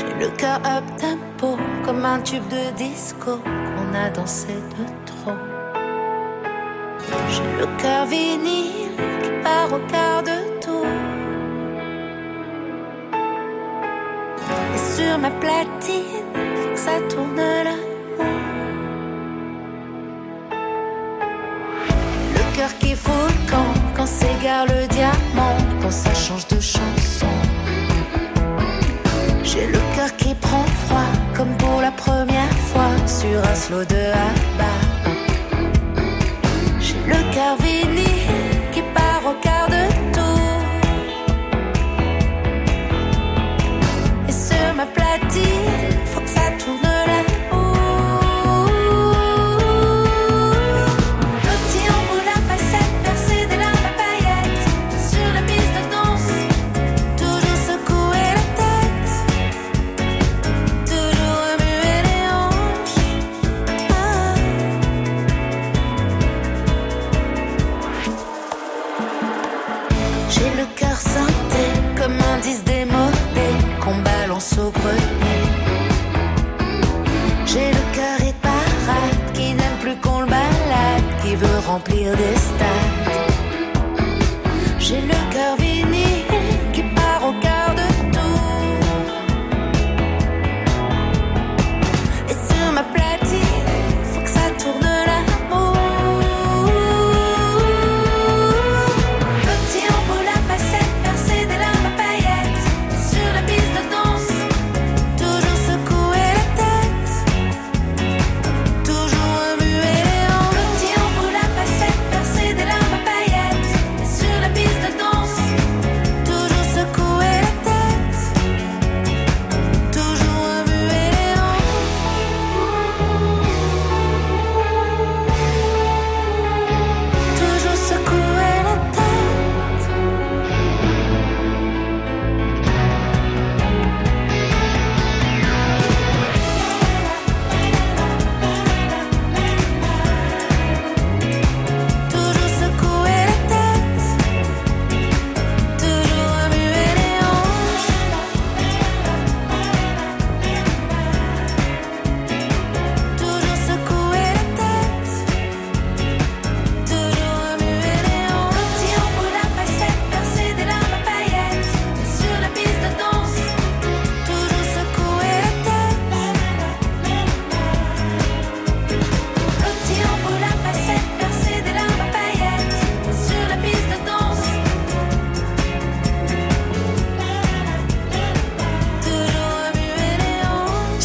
J'ai 0.00 0.14
le 0.14 0.30
cœur 0.30 0.60
up 0.64 0.84
tempo, 0.98 1.58
comme 1.84 2.04
un 2.06 2.20
tube 2.20 2.48
de 2.48 2.72
disco 2.74 3.36
qu'on 3.36 3.94
a 3.94 4.08
dansé 4.08 4.48
de 4.48 4.84
trop. 5.04 5.36
J'ai 7.28 7.60
le 7.60 7.66
cœur 7.76 8.06
vinyle 8.06 8.96
qui 9.22 9.30
part 9.42 9.70
au 9.72 9.78
quart 9.92 10.22
de 10.22 10.38
tour. 10.64 10.86
Et 14.74 14.78
sur 14.78 15.18
ma 15.18 15.30
platine, 15.30 16.49
un 33.50 33.54
slow 33.54 33.84
de 33.84 34.12
Abba. 34.28 34.72
J'ai 36.80 36.94
le 37.06 37.34
cœur 37.34 37.56
vinyle 37.56 37.79
J'ai 77.46 77.70
le 77.70 77.84
cœur 77.94 78.20
et 78.28 78.34
parade 78.40 79.32
qui 79.34 79.54
n'aime 79.54 79.78
plus 79.80 79.96
qu'on 79.96 80.20
le 80.20 80.26
balade, 80.26 81.02
qui 81.22 81.34
veut 81.34 81.60
remplir 81.66 82.16
des 82.16 82.36
stades. 82.36 82.79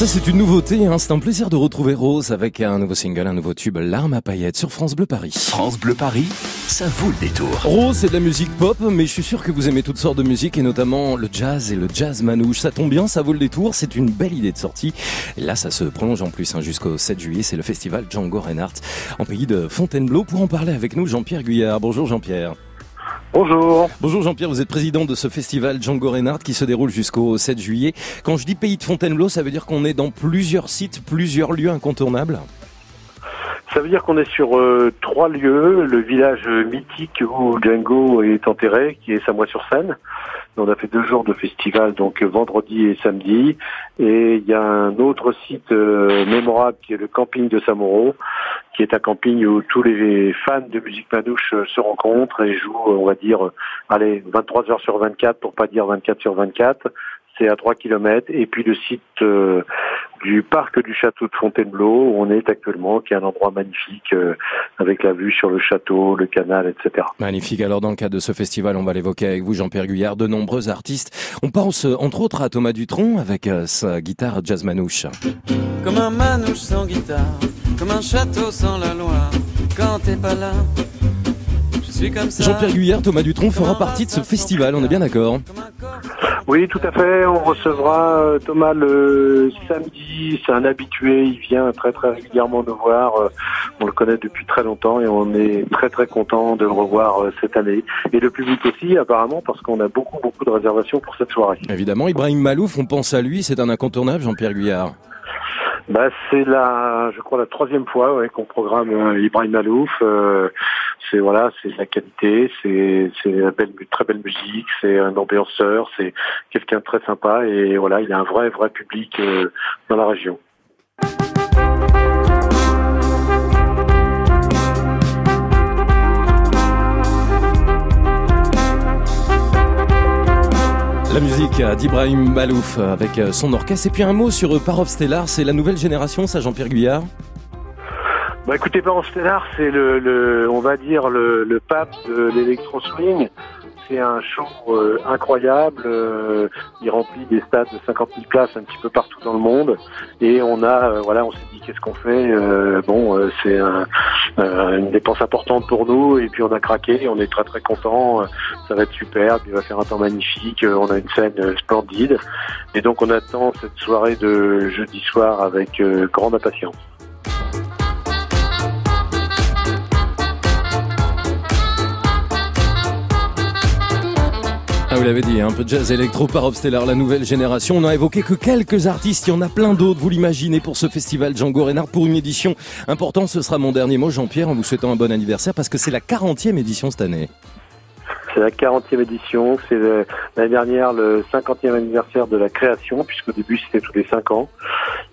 Ça 0.06 0.12
c'est 0.12 0.28
une 0.28 0.38
nouveauté, 0.38 0.86
hein. 0.86 1.00
c'est 1.00 1.12
un 1.14 1.18
plaisir 1.18 1.50
de 1.50 1.56
retrouver 1.56 1.96
Rose 1.96 2.32
avec 2.32 2.62
un 2.62 2.78
nouveau 2.78 2.94
single, 2.94 3.26
un 3.26 3.34
nouveau 3.34 3.56
tube, 3.56 3.78
L'arme 3.78 4.14
à 4.14 4.22
paillettes 4.22 4.56
sur 4.56 4.72
France 4.72 4.96
Bleu 4.96 5.08
Paris. 5.08 5.34
France 5.36 5.80
Bleu 5.80 5.96
Paris, 5.96 6.28
ça 6.68 6.86
vaut 6.86 7.10
le 7.10 7.16
détour. 7.20 7.50
Rose 7.64 7.98
c'est 7.98 8.10
de 8.10 8.14
la 8.14 8.20
musique 8.20 8.56
pop, 8.58 8.78
mais 8.82 9.08
je 9.08 9.12
suis 9.12 9.24
sûr 9.24 9.42
que 9.42 9.52
vous 9.52 9.68
aimez 9.68 9.82
toutes 9.82 9.98
sortes 9.98 10.20
de 10.20 10.22
musique 10.22 10.60
et 10.60 10.62
notamment 10.62 11.16
le 11.16 11.28
jazz 11.32 11.72
et 11.72 11.76
le 11.76 11.88
jazz 11.92 12.22
manouche. 12.22 12.60
Ça 12.60 12.70
tombe 12.70 12.92
bien, 12.92 13.08
ça 13.08 13.24
vaut 13.24 13.34
le 13.34 13.40
détour, 13.40 13.74
c'est 13.74 13.96
une 13.96 14.12
belle 14.12 14.34
idée 14.34 14.52
de 14.52 14.60
sortie. 14.60 14.94
Et 15.38 15.42
là 15.42 15.56
ça 15.56 15.72
se 15.72 15.86
prolonge 15.86 16.22
en 16.22 16.30
plus 16.30 16.54
hein, 16.54 16.62
jusqu'au 16.62 17.00
7 17.00 17.20
juillet, 17.20 17.42
c'est 17.42 17.58
le 17.58 17.64
festival 17.64 18.06
Django 18.08 18.42
Reinhardt 18.42 18.76
en 19.18 19.26
pays 19.26 19.48
de 19.48 19.68
Fontainebleau. 19.68 20.24
Pour 20.24 20.40
en 20.40 20.48
parler 20.48 20.74
avec 20.74 20.96
nous, 20.96 21.08
Jean-Pierre 21.08 21.42
Guyard. 21.42 21.80
Bonjour 21.80 22.06
Jean-Pierre. 22.06 22.54
Bonjour. 23.36 23.90
Bonjour 24.00 24.22
Jean-Pierre, 24.22 24.48
vous 24.48 24.62
êtes 24.62 24.70
président 24.70 25.04
de 25.04 25.14
ce 25.14 25.28
festival 25.28 25.84
Django 25.84 26.10
Reinhardt 26.10 26.42
qui 26.42 26.54
se 26.54 26.64
déroule 26.64 26.90
jusqu'au 26.90 27.38
7 27.38 27.60
juillet. 27.60 27.92
Quand 28.24 28.38
je 28.38 28.46
dis 28.46 28.56
pays 28.56 28.78
de 28.78 28.84
Fontainebleau, 28.84 29.28
ça 29.28 29.44
veut 29.44 29.52
dire 29.52 29.66
qu'on 29.66 29.84
est 29.84 29.94
dans 29.94 30.10
plusieurs 30.10 30.70
sites, 30.70 31.04
plusieurs 31.06 31.52
lieux 31.52 31.70
incontournables? 31.70 32.40
Ça 33.74 33.82
veut 33.82 33.90
dire 33.90 34.04
qu'on 34.04 34.18
est 34.18 34.30
sur 34.30 34.58
euh, 34.58 34.94
trois 35.02 35.28
lieux. 35.28 35.84
Le 35.84 35.98
village 35.98 36.48
mythique 36.48 37.22
où 37.30 37.60
Django 37.62 38.24
est 38.24 38.48
enterré, 38.48 38.98
qui 39.04 39.12
est 39.12 39.26
Samois-sur-Seine. 39.26 39.98
On 40.58 40.70
a 40.70 40.76
fait 40.76 40.88
deux 40.88 41.04
jours 41.04 41.26
de 41.26 41.34
festival, 41.34 41.94
donc 41.94 42.22
euh, 42.22 42.28
vendredi 42.28 42.86
et 42.86 42.98
samedi. 43.04 43.58
Et 44.00 44.36
il 44.36 44.46
y 44.46 44.54
a 44.54 44.62
un 44.62 44.98
autre 45.00 45.34
site 45.48 45.72
euh, 45.72 46.26
mémorable 46.26 46.78
qui 46.82 46.94
est 46.94 46.98
le 46.98 47.08
camping 47.08 47.50
de 47.50 47.60
Samoro, 47.60 48.16
qui 48.76 48.84
est 48.84 48.94
un 48.94 49.00
camping 49.00 49.46
où 49.46 49.62
tous 49.64 49.84
les 49.84 50.34
fans 50.46 50.62
de 50.62 50.80
musique 50.80 51.12
manouche 51.12 51.54
euh, 51.54 51.66
se 51.66 51.82
rencontrent 51.82 52.42
et 52.42 52.58
jouent, 52.58 52.78
on 52.88 53.06
va 53.06 53.16
dire, 53.16 53.52
allez, 53.90 54.24
23 54.28 54.72
heures 54.72 54.82
sur 54.82 54.98
24, 54.98 55.40
pour 55.40 55.54
pas 55.54 55.68
dire 55.68 55.86
24 55.86 56.22
sur 56.22 56.34
24. 56.34 56.88
C'est 57.38 57.50
à 57.50 57.58
3 57.58 57.76
kilomètres. 57.76 58.28
Et 58.30 58.46
puis 58.46 58.64
le 58.64 58.76
site 58.76 59.02
du 60.26 60.42
parc 60.42 60.84
du 60.84 60.94
château 60.94 61.28
de 61.28 61.36
Fontainebleau, 61.40 62.10
où 62.10 62.16
on 62.18 62.32
est 62.32 62.50
actuellement, 62.50 63.00
qui 63.00 63.14
est 63.14 63.18
un 63.18 63.24
endroit 63.24 63.52
magnifique, 63.52 64.12
euh, 64.14 64.34
avec 64.80 65.04
la 65.04 65.14
vue 65.14 65.32
sur 65.32 65.50
le 65.50 65.60
château, 65.60 66.16
le 66.16 66.26
canal, 66.26 66.68
etc. 66.68 67.06
Magnifique. 67.20 67.62
Alors, 67.62 67.80
dans 67.80 67.92
le 67.92 67.96
cadre 67.96 68.16
de 68.16 68.20
ce 68.20 68.32
festival, 68.32 68.76
on 68.76 68.84
va 68.84 68.94
l'évoquer 68.94 69.28
avec 69.28 69.44
vous, 69.44 69.54
Jean-Pierre 69.54 69.86
Guyard, 69.86 70.16
de 70.16 70.26
nombreux 70.26 70.68
artistes. 70.70 71.38
On 71.44 71.52
pense, 71.52 71.86
euh, 71.86 71.96
entre 72.00 72.22
autres, 72.22 72.42
à 72.42 72.50
Thomas 72.50 72.74
Dutronc 72.74 73.20
avec 73.20 73.46
euh, 73.46 73.68
sa 73.68 74.02
guitare 74.02 74.42
jazz 74.44 74.64
manouche. 74.64 75.06
Comme 75.84 75.98
un 75.98 76.10
manouche 76.10 76.58
sans 76.58 76.88
guitare, 76.88 77.40
comme 77.78 77.92
un 77.92 78.02
château 78.02 78.50
sans 78.50 78.80
la 78.80 78.96
Loire. 78.96 79.30
Quand 79.78 80.00
t'es 80.04 80.16
pas 80.16 80.34
là, 80.34 80.54
je 81.86 81.92
suis 81.92 82.12
comme 82.12 82.32
ça. 82.32 82.44
Jean-Pierre 82.44 82.74
Guyard, 82.74 83.02
Thomas 83.04 83.22
Dutronc 83.22 83.52
fera 83.52 83.78
partie 83.78 84.06
de 84.06 84.12
ce 84.12 84.22
festival, 84.22 84.74
on 84.74 84.84
est 84.84 84.88
bien 84.88 85.00
d'accord 85.00 85.40
Oui, 86.56 86.70
tout 86.70 86.80
à 86.84 86.92
fait. 86.94 87.26
On 87.26 87.44
recevra 87.44 88.18
euh, 88.18 88.40
Thomas 88.40 88.74
le 88.74 89.52
samedi. 89.68 90.42
C'est 90.46 90.54
un 90.54 90.64
habitué. 90.64 91.26
Il 91.26 91.38
vient 91.40 91.70
très 91.74 91.92
très 91.92 92.12
régulièrement 92.12 92.64
nous 92.64 92.78
voir. 92.78 93.14
Euh, 93.18 93.28
On 93.82 93.86
le 93.86 93.92
connaît 93.92 94.16
depuis 94.16 94.46
très 94.46 94.64
longtemps 94.64 95.02
et 95.02 95.08
on 95.08 95.34
est 95.34 95.70
très 95.70 95.90
très 95.90 96.08
content 96.08 96.56
de 96.56 96.64
le 96.64 96.72
revoir 96.72 97.26
euh, 97.26 97.34
cette 97.42 97.58
année. 97.58 97.84
Et 98.14 98.22
le 98.22 98.30
public 98.30 98.62
aussi, 98.66 98.98
apparemment, 98.98 99.44
parce 99.46 99.60
qu'on 99.64 99.82
a 99.82 99.90
beaucoup 99.90 100.18
beaucoup 100.24 100.46
de 100.46 100.50
réservations 100.50 101.02
pour 101.02 101.14
cette 101.18 101.32
soirée. 101.32 101.60
Évidemment, 101.68 102.08
Ibrahim 102.08 102.40
Malouf, 102.40 102.78
on 102.78 102.86
pense 102.86 103.14
à 103.14 103.22
lui, 103.22 103.44
c'est 103.44 103.60
un 103.60 103.68
incontournable, 103.68 104.24
Jean-Pierre 104.24 104.54
Guyard. 104.54 104.94
Bah, 105.88 106.10
c'est 106.30 106.44
la, 106.46 107.12
je 107.16 107.22
crois, 107.22 107.38
la 107.38 107.46
troisième 107.46 107.86
fois 107.86 108.16
ouais, 108.16 108.30
qu'on 108.30 108.46
programme 108.46 108.90
euh, 108.92 109.20
Ibrahim 109.20 109.52
Malouf. 109.52 109.92
Euh, 110.02 110.50
c'est 111.12 111.20
voilà, 111.20 111.52
c'est 111.62 111.78
la 111.78 111.86
qualité, 111.86 112.52
c'est 112.62 113.12
c'est 113.22 113.30
une 113.30 113.52
belle, 113.52 113.74
très 113.92 114.04
belle 114.04 114.22
musique, 114.24 114.66
c'est 114.82 114.98
un 114.98 115.16
ambianceur, 115.16 115.90
c'est 115.96 116.14
quelqu'un 116.50 116.82
très 116.82 117.00
sympa 117.06 117.46
et 117.46 117.78
voilà, 117.78 118.02
il 118.02 118.12
a 118.12 118.18
un 118.18 118.24
vrai 118.24 118.50
vrai 118.50 118.70
public 118.70 119.20
euh, 119.20 119.52
dans 119.90 119.98
la 119.98 120.08
région. 120.08 120.40
La 131.16 131.22
musique 131.22 131.64
d'Ibrahim 131.78 132.34
Balouf 132.34 132.78
avec 132.78 133.12
son 133.32 133.54
orchestre. 133.54 133.88
Et 133.88 133.90
puis 133.90 134.04
un 134.04 134.12
mot 134.12 134.32
sur 134.32 134.62
Parov 134.62 134.90
Stellar, 134.90 135.30
c'est 135.30 135.46
la 135.46 135.54
nouvelle 135.54 135.78
génération, 135.78 136.28
ça 136.28 136.42
Jean-Pierre 136.42 136.68
Guyard? 136.68 137.04
Bah 138.46 138.58
écoutez, 138.58 138.82
Parov 138.82 139.06
Stellar, 139.06 139.46
c'est 139.56 139.72
le, 139.72 140.50
on 140.52 140.60
va 140.60 140.76
dire 140.76 141.08
le, 141.08 141.46
le 141.46 141.62
pape 141.62 141.96
de 142.06 142.32
l'électro 142.36 142.82
swing. 142.82 143.30
C'est 143.88 144.00
un 144.00 144.20
show 144.20 144.44
euh, 144.68 144.98
incroyable. 145.06 145.84
Euh, 145.86 146.50
il 146.82 146.90
remplit 146.90 147.26
des 147.32 147.40
stades 147.48 147.68
de 147.72 147.80
50 147.86 148.10
000 148.16 148.26
places 148.28 148.50
un 148.58 148.64
petit 148.64 148.78
peu 148.82 148.90
partout 148.90 149.22
dans 149.24 149.34
le 149.34 149.40
monde. 149.40 149.78
Et 150.20 150.42
on 150.42 150.64
a, 150.64 150.90
euh, 150.90 151.02
voilà, 151.02 151.24
on 151.24 151.32
s'est 151.32 151.38
dit 151.54 151.62
qu'est-ce 151.66 151.80
qu'on 151.80 151.94
fait? 151.94 152.34
Bon, 152.88 153.18
c'est 153.42 153.58
un, 153.58 153.86
une 154.38 154.92
dépense 154.92 155.22
importante 155.22 155.68
pour 155.68 155.86
nous. 155.86 156.20
Et 156.20 156.30
puis 156.30 156.44
on 156.44 156.52
a 156.52 156.60
craqué. 156.60 157.08
On 157.08 157.20
est 157.20 157.32
très 157.32 157.44
très 157.44 157.62
content. 157.62 158.24
Ça 158.68 158.76
va 158.76 158.84
être 158.84 158.94
super. 158.94 159.40
Il 159.46 159.54
va 159.54 159.62
faire 159.62 159.80
un 159.80 159.84
temps 159.84 160.00
magnifique. 160.00 160.64
On 160.64 160.88
a 160.88 160.98
une 160.98 161.10
scène 161.10 161.58
splendide. 161.58 162.18
Et 162.74 162.82
donc 162.82 163.02
on 163.02 163.10
attend 163.10 163.54
cette 163.60 163.78
soirée 163.78 164.16
de 164.16 164.70
jeudi 164.70 165.00
soir 165.00 165.42
avec 165.42 165.82
grande 166.12 166.36
impatience. 166.36 166.76
Ah, 174.96 174.98
vous 174.98 175.04
l'avez 175.04 175.20
dit, 175.20 175.42
un 175.42 175.52
peu 175.52 175.66
de 175.66 175.68
jazz 175.68 175.92
électro 175.92 176.26
par 176.26 176.56
Stellar, 176.56 176.86
la 176.86 176.96
nouvelle 176.96 177.26
génération. 177.26 177.76
On 177.76 177.82
n'a 177.82 177.94
évoqué 177.94 178.22
que 178.22 178.34
quelques 178.34 178.88
artistes, 178.88 179.28
il 179.28 179.32
y 179.32 179.34
en 179.34 179.42
a 179.42 179.50
plein 179.50 179.74
d'autres, 179.74 180.00
vous 180.00 180.08
l'imaginez, 180.08 180.62
pour 180.62 180.78
ce 180.78 180.88
festival 180.88 181.36
Django 181.36 181.66
Reinhardt, 181.66 181.90
pour 181.92 182.06
une 182.06 182.16
édition 182.16 182.56
importante. 182.88 183.28
Ce 183.28 183.42
sera 183.42 183.58
mon 183.58 183.74
dernier 183.74 183.98
mot, 183.98 184.10
Jean-Pierre, 184.10 184.48
en 184.48 184.56
vous 184.56 184.64
souhaitant 184.64 184.94
un 184.94 184.96
bon 184.96 185.12
anniversaire, 185.12 185.54
parce 185.54 185.68
que 185.68 185.78
c'est 185.78 185.92
la 185.92 186.00
40e 186.00 186.58
édition 186.58 186.92
cette 186.92 187.02
année. 187.02 187.28
C'est 188.36 188.42
la 188.42 188.50
40e 188.50 189.02
édition. 189.02 189.58
C'est 189.70 189.80
l'année 190.36 190.50
dernière 190.50 190.94
le 190.94 191.24
50e 191.34 191.74
anniversaire 191.74 192.28
de 192.28 192.38
la 192.38 192.50
création, 192.50 193.04
puisqu'au 193.04 193.32
début 193.32 193.58
c'était 193.58 193.80
tous 193.80 193.94
les 193.94 194.06
5 194.06 194.32
ans. 194.32 194.50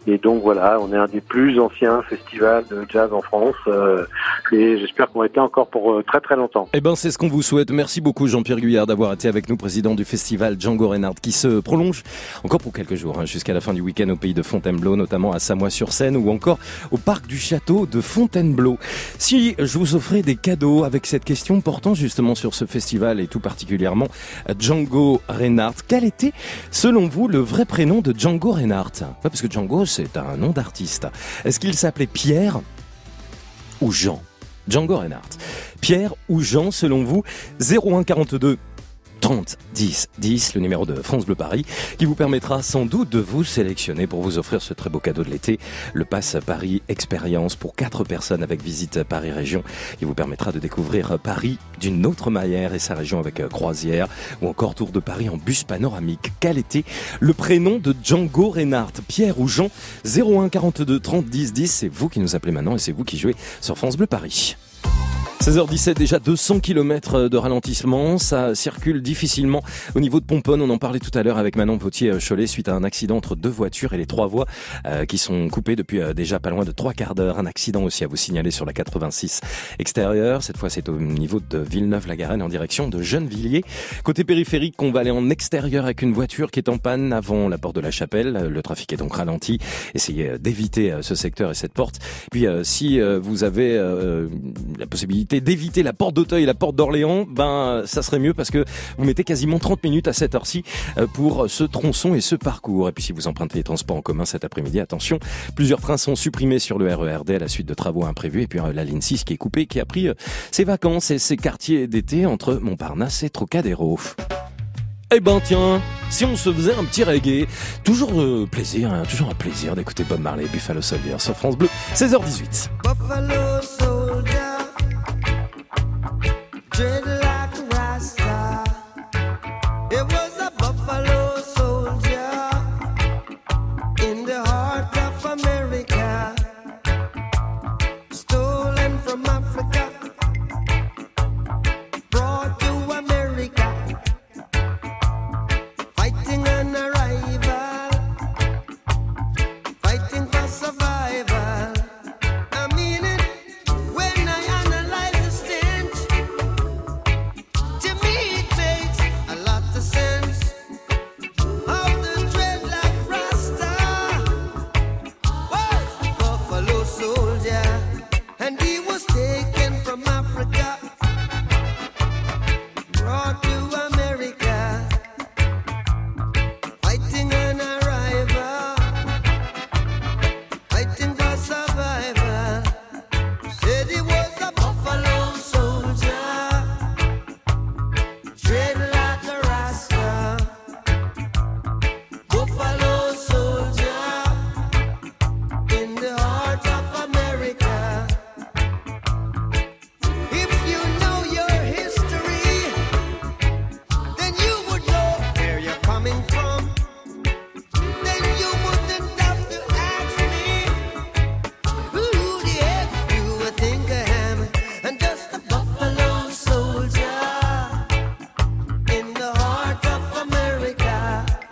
Et 0.06 0.18
donc 0.18 0.42
voilà, 0.42 0.78
on 0.80 0.92
est 0.92 0.96
un 0.96 1.06
des 1.06 1.20
plus 1.20 1.60
anciens 1.60 2.02
festivals 2.02 2.64
de 2.68 2.84
jazz 2.88 3.12
en 3.12 3.22
France. 3.22 3.54
Euh, 3.68 4.04
et 4.50 4.78
j'espère 4.78 5.08
qu'on 5.08 5.20
va 5.20 5.26
être 5.26 5.38
encore 5.38 5.68
pour 5.68 5.92
euh, 5.92 6.02
très 6.02 6.20
très 6.20 6.34
longtemps. 6.36 6.68
Eh 6.72 6.80
ben 6.80 6.96
c'est 6.96 7.10
ce 7.10 7.18
qu'on 7.18 7.28
vous 7.28 7.42
souhaite. 7.42 7.70
Merci 7.70 8.00
beaucoup 8.00 8.26
Jean-Pierre 8.26 8.58
Guyard 8.58 8.86
d'avoir 8.86 9.12
été 9.12 9.28
avec 9.28 9.48
nous, 9.48 9.56
président 9.56 9.94
du 9.94 10.04
festival 10.04 10.56
Django 10.58 10.88
Reinhardt, 10.88 11.20
qui 11.22 11.30
se 11.32 11.60
prolonge 11.60 12.02
encore 12.42 12.60
pour 12.60 12.72
quelques 12.72 12.96
jours, 12.96 13.20
hein, 13.20 13.26
jusqu'à 13.26 13.54
la 13.54 13.60
fin 13.60 13.72
du 13.74 13.80
week-end 13.80 14.08
au 14.08 14.16
pays 14.16 14.34
de 14.34 14.42
Fontainebleau, 14.42 14.96
notamment 14.96 15.32
à 15.32 15.38
Samois-sur-Seine 15.38 16.16
ou 16.16 16.30
encore 16.30 16.58
au 16.90 16.98
parc 16.98 17.26
du 17.26 17.38
château 17.38 17.86
de 17.86 18.00
Fontainebleau. 18.00 18.78
Si 19.18 19.54
je 19.58 19.78
vous 19.78 19.94
offrais 19.94 20.22
des 20.22 20.36
cadeaux 20.36 20.82
avec 20.82 21.06
cette 21.06 21.24
question 21.24 21.60
portant 21.60 21.94
justement 21.94 22.34
sur 22.34 22.54
ce 22.54 22.64
festival, 22.64 23.11
et 23.20 23.26
tout 23.26 23.40
particulièrement 23.40 24.08
Django 24.58 25.20
Reinhardt. 25.28 25.82
Quel 25.86 26.04
était, 26.04 26.32
selon 26.70 27.08
vous, 27.08 27.28
le 27.28 27.38
vrai 27.38 27.64
prénom 27.64 28.00
de 28.00 28.14
Django 28.16 28.52
Reinhardt? 28.52 29.04
Parce 29.22 29.40
que 29.40 29.50
Django, 29.50 29.86
c'est 29.86 30.16
un 30.16 30.36
nom 30.36 30.50
d'artiste. 30.50 31.06
Est-ce 31.44 31.60
qu'il 31.60 31.74
s'appelait 31.74 32.06
Pierre 32.06 32.60
ou 33.80 33.92
Jean? 33.92 34.22
Django 34.68 34.96
Reinhardt. 34.96 35.38
Pierre 35.80 36.14
ou 36.28 36.40
Jean, 36.40 36.70
selon 36.70 37.02
vous? 37.02 37.24
0142 37.60 38.58
30 39.32 39.56
10 39.74 40.08
10, 40.18 40.54
le 40.56 40.60
numéro 40.60 40.84
de 40.84 40.94
France 41.00 41.24
Bleu 41.24 41.34
Paris, 41.34 41.64
qui 41.96 42.04
vous 42.04 42.14
permettra 42.14 42.60
sans 42.60 42.84
doute 42.84 43.08
de 43.08 43.18
vous 43.18 43.44
sélectionner 43.44 44.06
pour 44.06 44.20
vous 44.20 44.36
offrir 44.36 44.60
ce 44.60 44.74
très 44.74 44.90
beau 44.90 45.00
cadeau 45.00 45.24
de 45.24 45.30
l'été, 45.30 45.58
le 45.94 46.04
Pass 46.04 46.36
Paris 46.44 46.82
Expérience 46.90 47.56
pour 47.56 47.74
quatre 47.74 48.04
personnes 48.04 48.42
avec 48.42 48.62
visite 48.62 49.04
Paris 49.04 49.30
Région, 49.30 49.64
qui 49.98 50.04
vous 50.04 50.12
permettra 50.12 50.52
de 50.52 50.58
découvrir 50.58 51.18
Paris 51.18 51.56
d'une 51.80 52.04
autre 52.04 52.28
manière 52.28 52.74
et 52.74 52.78
sa 52.78 52.94
région 52.94 53.20
avec 53.20 53.48
croisière 53.48 54.06
ou 54.42 54.48
encore 54.48 54.74
tour 54.74 54.90
de 54.90 55.00
Paris 55.00 55.30
en 55.30 55.38
bus 55.38 55.64
panoramique. 55.64 56.30
Quel 56.38 56.58
était 56.58 56.84
le 57.20 57.32
prénom 57.32 57.78
de 57.78 57.96
Django 58.04 58.50
Reinhardt? 58.50 59.00
Pierre 59.08 59.40
ou 59.40 59.48
Jean? 59.48 59.70
01 60.04 60.50
42 60.50 61.00
30 61.00 61.24
10 61.24 61.54
10, 61.54 61.72
c'est 61.72 61.88
vous 61.88 62.10
qui 62.10 62.20
nous 62.20 62.36
appelez 62.36 62.52
maintenant 62.52 62.74
et 62.74 62.78
c'est 62.78 62.92
vous 62.92 63.04
qui 63.04 63.16
jouez 63.16 63.34
sur 63.62 63.78
France 63.78 63.96
Bleu 63.96 64.06
Paris. 64.06 64.56
16h17, 65.42 65.94
déjà 65.94 66.20
200 66.20 66.60
km 66.60 67.28
de 67.28 67.36
ralentissement. 67.36 68.16
Ça 68.16 68.54
circule 68.54 69.02
difficilement 69.02 69.60
au 69.96 69.98
niveau 69.98 70.20
de 70.20 70.24
Pomponne. 70.24 70.62
On 70.62 70.70
en 70.70 70.78
parlait 70.78 71.00
tout 71.00 71.10
à 71.18 71.24
l'heure 71.24 71.36
avec 71.36 71.56
Manon 71.56 71.76
Vautier-Cholet 71.76 72.46
suite 72.46 72.68
à 72.68 72.76
un 72.76 72.84
accident 72.84 73.16
entre 73.16 73.34
deux 73.34 73.48
voitures 73.48 73.92
et 73.92 73.96
les 73.96 74.06
trois 74.06 74.28
voies 74.28 74.46
euh, 74.86 75.04
qui 75.04 75.18
sont 75.18 75.48
coupées 75.48 75.74
depuis 75.74 76.00
euh, 76.00 76.14
déjà 76.14 76.38
pas 76.38 76.50
loin 76.50 76.64
de 76.64 76.70
trois 76.70 76.92
quarts 76.92 77.16
d'heure. 77.16 77.40
Un 77.40 77.46
accident 77.46 77.82
aussi 77.82 78.04
à 78.04 78.06
vous 78.06 78.14
signaler 78.14 78.52
sur 78.52 78.64
la 78.64 78.72
86 78.72 79.40
extérieure. 79.80 80.44
Cette 80.44 80.58
fois, 80.58 80.70
c'est 80.70 80.88
au 80.88 80.96
niveau 80.96 81.40
de 81.40 81.58
Villeneuve-la-Garenne 81.58 82.40
en 82.40 82.48
direction 82.48 82.86
de 82.86 83.02
Gennevilliers. 83.02 83.64
Côté 84.04 84.22
périphérique, 84.22 84.80
on 84.80 84.92
va 84.92 85.00
aller 85.00 85.10
en 85.10 85.28
extérieur 85.28 85.86
avec 85.86 86.02
une 86.02 86.12
voiture 86.12 86.52
qui 86.52 86.60
est 86.60 86.68
en 86.68 86.78
panne 86.78 87.12
avant 87.12 87.48
la 87.48 87.58
porte 87.58 87.74
de 87.74 87.80
la 87.80 87.90
Chapelle. 87.90 88.46
Le 88.48 88.62
trafic 88.62 88.92
est 88.92 88.98
donc 88.98 89.16
ralenti. 89.16 89.58
Essayez 89.96 90.30
euh, 90.30 90.38
d'éviter 90.38 90.98
ce 91.02 91.16
secteur 91.16 91.50
et 91.50 91.54
cette 91.54 91.72
porte. 91.72 91.98
Puis, 92.30 92.46
si 92.62 93.00
vous 93.00 93.42
avez 93.42 93.76
la 94.78 94.86
possibilité 94.86 95.31
d'éviter 95.40 95.82
la 95.82 95.92
porte 95.92 96.14
d'Auteuil 96.14 96.42
et 96.42 96.46
la 96.46 96.54
porte 96.54 96.76
d'Orléans, 96.76 97.26
ben 97.28 97.82
ça 97.86 98.02
serait 98.02 98.18
mieux 98.18 98.34
parce 98.34 98.50
que 98.50 98.64
vous 98.98 99.04
mettez 99.04 99.24
quasiment 99.24 99.58
30 99.58 99.82
minutes 99.84 100.08
à 100.08 100.12
cette 100.12 100.34
heure-ci 100.34 100.64
euh, 100.98 101.06
pour 101.06 101.48
ce 101.48 101.64
tronçon 101.64 102.14
et 102.14 102.20
ce 102.20 102.34
parcours. 102.34 102.88
Et 102.88 102.92
puis 102.92 103.02
si 103.02 103.12
vous 103.12 103.28
empruntez 103.28 103.58
les 103.58 103.64
transports 103.64 103.96
en 103.96 104.02
commun 104.02 104.24
cet 104.24 104.44
après-midi, 104.44 104.80
attention, 104.80 105.18
plusieurs 105.54 105.80
trains 105.80 105.96
sont 105.96 106.16
supprimés 106.16 106.58
sur 106.58 106.78
le 106.78 106.92
RERD 106.94 107.30
à 107.30 107.38
la 107.38 107.48
suite 107.48 107.66
de 107.66 107.74
travaux 107.74 108.04
imprévus 108.04 108.42
et 108.42 108.46
puis 108.46 108.60
euh, 108.60 108.72
la 108.72 108.84
ligne 108.84 109.00
6 109.00 109.24
qui 109.24 109.34
est 109.34 109.38
coupée, 109.38 109.66
qui 109.66 109.80
a 109.80 109.84
pris 109.84 110.08
euh, 110.08 110.14
ses 110.50 110.64
vacances 110.64 111.10
et 111.10 111.18
ses 111.18 111.36
quartiers 111.36 111.86
d'été 111.86 112.26
entre 112.26 112.54
Montparnasse 112.54 113.22
et 113.22 113.30
Trocadéro. 113.30 113.98
Eh 115.14 115.20
ben 115.20 115.40
tiens, 115.44 115.82
si 116.08 116.24
on 116.24 116.36
se 116.36 116.50
faisait 116.50 116.74
un 116.74 116.84
petit 116.84 117.04
reggae, 117.04 117.46
toujours 117.84 118.12
plaisir, 118.50 118.90
hein, 118.90 119.02
toujours 119.08 119.28
un 119.28 119.34
plaisir 119.34 119.76
d'écouter 119.76 120.04
Bob 120.04 120.20
Marley, 120.20 120.46
Buffalo 120.50 120.80
Soldier 120.80 121.18
sur 121.18 121.36
France 121.36 121.58
Bleu, 121.58 121.68
16h18. 121.94 122.70